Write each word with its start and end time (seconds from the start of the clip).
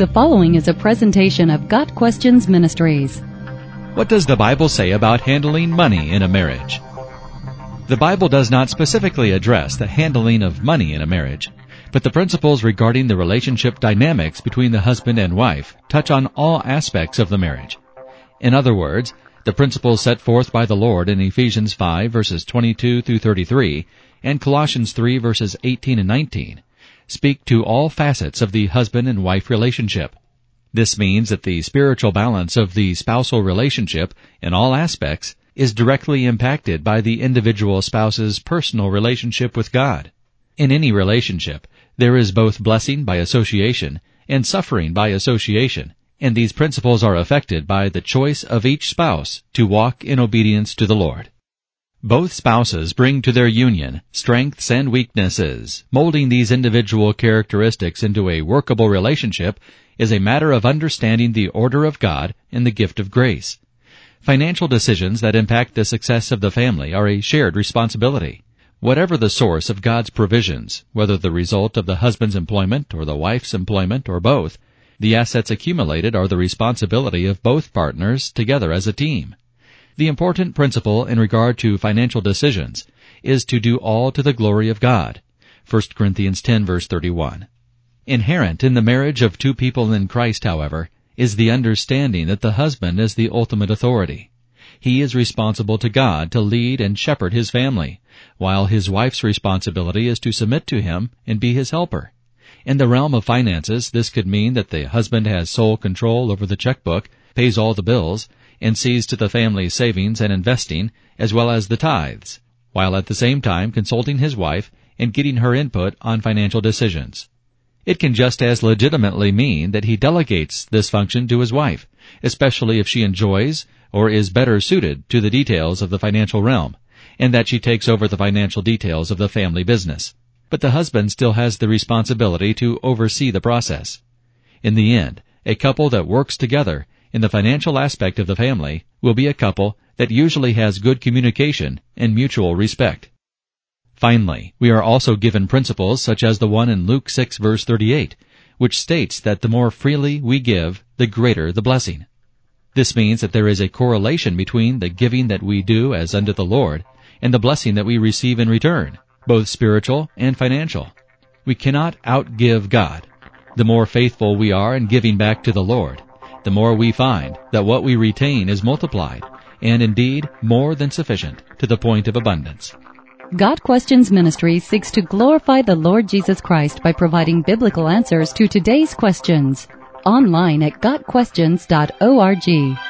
The 0.00 0.06
following 0.06 0.54
is 0.54 0.66
a 0.66 0.72
presentation 0.72 1.50
of 1.50 1.68
Got 1.68 1.94
Questions 1.94 2.48
Ministries. 2.48 3.20
What 3.92 4.08
does 4.08 4.24
the 4.24 4.34
Bible 4.34 4.70
say 4.70 4.92
about 4.92 5.20
handling 5.20 5.68
money 5.68 6.12
in 6.12 6.22
a 6.22 6.26
marriage? 6.26 6.80
The 7.86 7.98
Bible 7.98 8.30
does 8.30 8.50
not 8.50 8.70
specifically 8.70 9.32
address 9.32 9.76
the 9.76 9.86
handling 9.86 10.42
of 10.42 10.64
money 10.64 10.94
in 10.94 11.02
a 11.02 11.06
marriage, 11.06 11.50
but 11.92 12.02
the 12.02 12.10
principles 12.10 12.64
regarding 12.64 13.08
the 13.08 13.16
relationship 13.18 13.78
dynamics 13.78 14.40
between 14.40 14.72
the 14.72 14.80
husband 14.80 15.18
and 15.18 15.36
wife 15.36 15.76
touch 15.90 16.10
on 16.10 16.28
all 16.28 16.62
aspects 16.64 17.18
of 17.18 17.28
the 17.28 17.36
marriage. 17.36 17.76
In 18.40 18.54
other 18.54 18.72
words, 18.72 19.12
the 19.44 19.52
principles 19.52 20.00
set 20.00 20.18
forth 20.18 20.50
by 20.50 20.64
the 20.64 20.76
Lord 20.76 21.10
in 21.10 21.20
Ephesians 21.20 21.74
5 21.74 22.10
verses 22.10 22.46
22 22.46 23.02
through 23.02 23.18
33 23.18 23.84
and 24.22 24.40
Colossians 24.40 24.94
3 24.94 25.18
verses 25.18 25.56
18 25.62 25.98
and 25.98 26.08
19 26.08 26.62
speak 27.10 27.44
to 27.44 27.64
all 27.64 27.88
facets 27.88 28.40
of 28.40 28.52
the 28.52 28.66
husband 28.68 29.08
and 29.08 29.24
wife 29.24 29.50
relationship. 29.50 30.14
This 30.72 30.96
means 30.96 31.30
that 31.30 31.42
the 31.42 31.60
spiritual 31.62 32.12
balance 32.12 32.56
of 32.56 32.74
the 32.74 32.94
spousal 32.94 33.42
relationship 33.42 34.14
in 34.40 34.54
all 34.54 34.76
aspects 34.76 35.34
is 35.56 35.74
directly 35.74 36.24
impacted 36.24 36.84
by 36.84 37.00
the 37.00 37.20
individual 37.20 37.82
spouse's 37.82 38.38
personal 38.38 38.90
relationship 38.90 39.56
with 39.56 39.72
God. 39.72 40.12
In 40.56 40.70
any 40.70 40.92
relationship, 40.92 41.66
there 41.96 42.16
is 42.16 42.30
both 42.30 42.62
blessing 42.62 43.02
by 43.02 43.16
association 43.16 44.00
and 44.28 44.46
suffering 44.46 44.92
by 44.92 45.08
association, 45.08 45.94
and 46.20 46.36
these 46.36 46.52
principles 46.52 47.02
are 47.02 47.16
affected 47.16 47.66
by 47.66 47.88
the 47.88 48.00
choice 48.00 48.44
of 48.44 48.64
each 48.64 48.88
spouse 48.88 49.42
to 49.54 49.66
walk 49.66 50.04
in 50.04 50.20
obedience 50.20 50.76
to 50.76 50.86
the 50.86 50.94
Lord. 50.94 51.30
Both 52.02 52.32
spouses 52.32 52.94
bring 52.94 53.20
to 53.20 53.30
their 53.30 53.46
union 53.46 54.00
strengths 54.10 54.70
and 54.70 54.90
weaknesses. 54.90 55.84
Molding 55.92 56.30
these 56.30 56.50
individual 56.50 57.12
characteristics 57.12 58.02
into 58.02 58.30
a 58.30 58.40
workable 58.40 58.88
relationship 58.88 59.60
is 59.98 60.10
a 60.10 60.18
matter 60.18 60.50
of 60.50 60.64
understanding 60.64 61.32
the 61.32 61.48
order 61.48 61.84
of 61.84 61.98
God 61.98 62.32
and 62.50 62.66
the 62.66 62.70
gift 62.70 63.00
of 63.00 63.10
grace. 63.10 63.58
Financial 64.22 64.66
decisions 64.66 65.20
that 65.20 65.36
impact 65.36 65.74
the 65.74 65.84
success 65.84 66.32
of 66.32 66.40
the 66.40 66.50
family 66.50 66.94
are 66.94 67.06
a 67.06 67.20
shared 67.20 67.54
responsibility. 67.54 68.44
Whatever 68.78 69.18
the 69.18 69.28
source 69.28 69.68
of 69.68 69.82
God's 69.82 70.08
provisions, 70.08 70.86
whether 70.94 71.18
the 71.18 71.30
result 71.30 71.76
of 71.76 71.84
the 71.84 71.96
husband's 71.96 72.34
employment 72.34 72.94
or 72.94 73.04
the 73.04 73.14
wife's 73.14 73.52
employment 73.52 74.08
or 74.08 74.20
both, 74.20 74.56
the 74.98 75.14
assets 75.14 75.50
accumulated 75.50 76.16
are 76.16 76.28
the 76.28 76.38
responsibility 76.38 77.26
of 77.26 77.42
both 77.42 77.74
partners 77.74 78.32
together 78.32 78.72
as 78.72 78.86
a 78.86 78.94
team. 78.94 79.36
The 80.00 80.08
important 80.08 80.54
principle 80.54 81.04
in 81.04 81.20
regard 81.20 81.58
to 81.58 81.76
financial 81.76 82.22
decisions 82.22 82.86
is 83.22 83.44
to 83.44 83.60
do 83.60 83.76
all 83.76 84.10
to 84.12 84.22
the 84.22 84.32
glory 84.32 84.70
of 84.70 84.80
God. 84.80 85.20
1 85.68 85.82
Corinthians 85.94 86.40
10 86.40 86.64
verse 86.64 86.86
31. 86.86 87.48
Inherent 88.06 88.64
in 88.64 88.72
the 88.72 88.80
marriage 88.80 89.20
of 89.20 89.36
two 89.36 89.52
people 89.52 89.92
in 89.92 90.08
Christ, 90.08 90.44
however, 90.44 90.88
is 91.18 91.36
the 91.36 91.50
understanding 91.50 92.28
that 92.28 92.40
the 92.40 92.52
husband 92.52 92.98
is 92.98 93.12
the 93.12 93.28
ultimate 93.28 93.70
authority. 93.70 94.30
He 94.80 95.02
is 95.02 95.14
responsible 95.14 95.76
to 95.76 95.90
God 95.90 96.32
to 96.32 96.40
lead 96.40 96.80
and 96.80 96.98
shepherd 96.98 97.34
his 97.34 97.50
family, 97.50 98.00
while 98.38 98.64
his 98.64 98.88
wife's 98.88 99.22
responsibility 99.22 100.08
is 100.08 100.18
to 100.20 100.32
submit 100.32 100.66
to 100.68 100.80
him 100.80 101.10
and 101.26 101.38
be 101.38 101.52
his 101.52 101.72
helper. 101.72 102.12
In 102.64 102.78
the 102.78 102.88
realm 102.88 103.12
of 103.12 103.26
finances, 103.26 103.90
this 103.90 104.08
could 104.08 104.26
mean 104.26 104.54
that 104.54 104.70
the 104.70 104.88
husband 104.88 105.26
has 105.26 105.50
sole 105.50 105.76
control 105.76 106.32
over 106.32 106.46
the 106.46 106.56
checkbook, 106.56 107.10
pays 107.34 107.58
all 107.58 107.74
the 107.74 107.82
bills, 107.82 108.30
and 108.60 108.76
sees 108.76 109.06
to 109.06 109.16
the 109.16 109.28
family's 109.28 109.74
savings 109.74 110.20
and 110.20 110.32
investing, 110.32 110.90
as 111.18 111.32
well 111.32 111.50
as 111.50 111.68
the 111.68 111.76
tithes, 111.76 112.40
while 112.72 112.94
at 112.94 113.06
the 113.06 113.14
same 113.14 113.40
time 113.40 113.72
consulting 113.72 114.18
his 114.18 114.36
wife 114.36 114.70
and 114.98 115.12
getting 115.14 115.38
her 115.38 115.54
input 115.54 115.94
on 116.02 116.20
financial 116.20 116.60
decisions. 116.60 117.28
It 117.86 117.98
can 117.98 118.12
just 118.12 118.42
as 118.42 118.62
legitimately 118.62 119.32
mean 119.32 119.70
that 119.70 119.84
he 119.84 119.96
delegates 119.96 120.66
this 120.66 120.90
function 120.90 121.26
to 121.28 121.40
his 121.40 121.52
wife, 121.52 121.86
especially 122.22 122.78
if 122.78 122.86
she 122.86 123.02
enjoys 123.02 123.66
or 123.92 124.10
is 124.10 124.30
better 124.30 124.60
suited 124.60 125.08
to 125.08 125.20
the 125.20 125.30
details 125.30 125.80
of 125.80 125.90
the 125.90 125.98
financial 125.98 126.42
realm, 126.42 126.76
and 127.18 127.32
that 127.32 127.48
she 127.48 127.58
takes 127.58 127.88
over 127.88 128.06
the 128.06 128.16
financial 128.16 128.62
details 128.62 129.10
of 129.10 129.18
the 129.18 129.28
family 129.28 129.62
business. 129.62 130.14
But 130.50 130.60
the 130.60 130.72
husband 130.72 131.10
still 131.10 131.32
has 131.32 131.58
the 131.58 131.68
responsibility 131.68 132.52
to 132.54 132.78
oversee 132.82 133.30
the 133.30 133.40
process. 133.40 134.02
In 134.62 134.74
the 134.74 134.94
end, 134.94 135.22
a 135.46 135.54
couple 135.54 135.88
that 135.90 136.06
works 136.06 136.36
together 136.36 136.86
in 137.12 137.20
the 137.20 137.28
financial 137.28 137.78
aspect 137.78 138.18
of 138.18 138.26
the 138.26 138.36
family 138.36 138.84
will 139.02 139.14
be 139.14 139.26
a 139.26 139.34
couple 139.34 139.76
that 139.96 140.10
usually 140.10 140.52
has 140.54 140.78
good 140.78 141.00
communication 141.00 141.80
and 141.96 142.14
mutual 142.14 142.54
respect. 142.54 143.10
Finally, 143.94 144.54
we 144.58 144.70
are 144.70 144.82
also 144.82 145.16
given 145.16 145.46
principles 145.46 146.00
such 146.00 146.22
as 146.22 146.38
the 146.38 146.48
one 146.48 146.68
in 146.68 146.86
Luke 146.86 147.10
6 147.10 147.36
verse 147.38 147.64
38, 147.64 148.16
which 148.58 148.78
states 148.78 149.20
that 149.20 149.42
the 149.42 149.48
more 149.48 149.70
freely 149.70 150.20
we 150.20 150.40
give, 150.40 150.84
the 150.96 151.06
greater 151.06 151.52
the 151.52 151.62
blessing. 151.62 152.06
This 152.74 152.94
means 152.94 153.20
that 153.20 153.32
there 153.32 153.48
is 153.48 153.60
a 153.60 153.68
correlation 153.68 154.36
between 154.36 154.78
the 154.78 154.88
giving 154.88 155.28
that 155.28 155.42
we 155.42 155.60
do 155.60 155.92
as 155.92 156.14
unto 156.14 156.32
the 156.32 156.44
Lord 156.44 156.84
and 157.20 157.34
the 157.34 157.38
blessing 157.38 157.74
that 157.74 157.84
we 157.84 157.98
receive 157.98 158.38
in 158.38 158.48
return, 158.48 158.98
both 159.26 159.48
spiritual 159.48 160.08
and 160.16 160.36
financial. 160.36 160.88
We 161.44 161.54
cannot 161.54 162.00
outgive 162.04 162.68
God. 162.68 163.06
The 163.56 163.64
more 163.64 163.86
faithful 163.86 164.36
we 164.36 164.52
are 164.52 164.76
in 164.76 164.86
giving 164.86 165.16
back 165.16 165.42
to 165.44 165.52
the 165.52 165.62
Lord, 165.62 166.00
the 166.44 166.50
more 166.50 166.74
we 166.74 166.92
find 166.92 167.38
that 167.52 167.64
what 167.64 167.82
we 167.82 167.96
retain 167.96 168.48
is 168.48 168.62
multiplied, 168.62 169.22
and 169.62 169.82
indeed 169.82 170.28
more 170.42 170.74
than 170.74 170.90
sufficient 170.90 171.42
to 171.58 171.66
the 171.66 171.76
point 171.76 172.08
of 172.08 172.16
abundance. 172.16 172.74
Got 173.36 173.62
Questions 173.62 174.10
Ministry 174.10 174.58
seeks 174.58 174.90
to 174.92 175.02
glorify 175.02 175.62
the 175.62 175.76
Lord 175.76 176.08
Jesus 176.08 176.40
Christ 176.40 176.82
by 176.82 176.92
providing 176.92 177.42
biblical 177.42 177.88
answers 177.88 178.32
to 178.32 178.48
today's 178.48 178.92
questions. 178.92 179.68
Online 180.04 180.64
at 180.64 180.80
GotQuestions.org. 180.80 182.89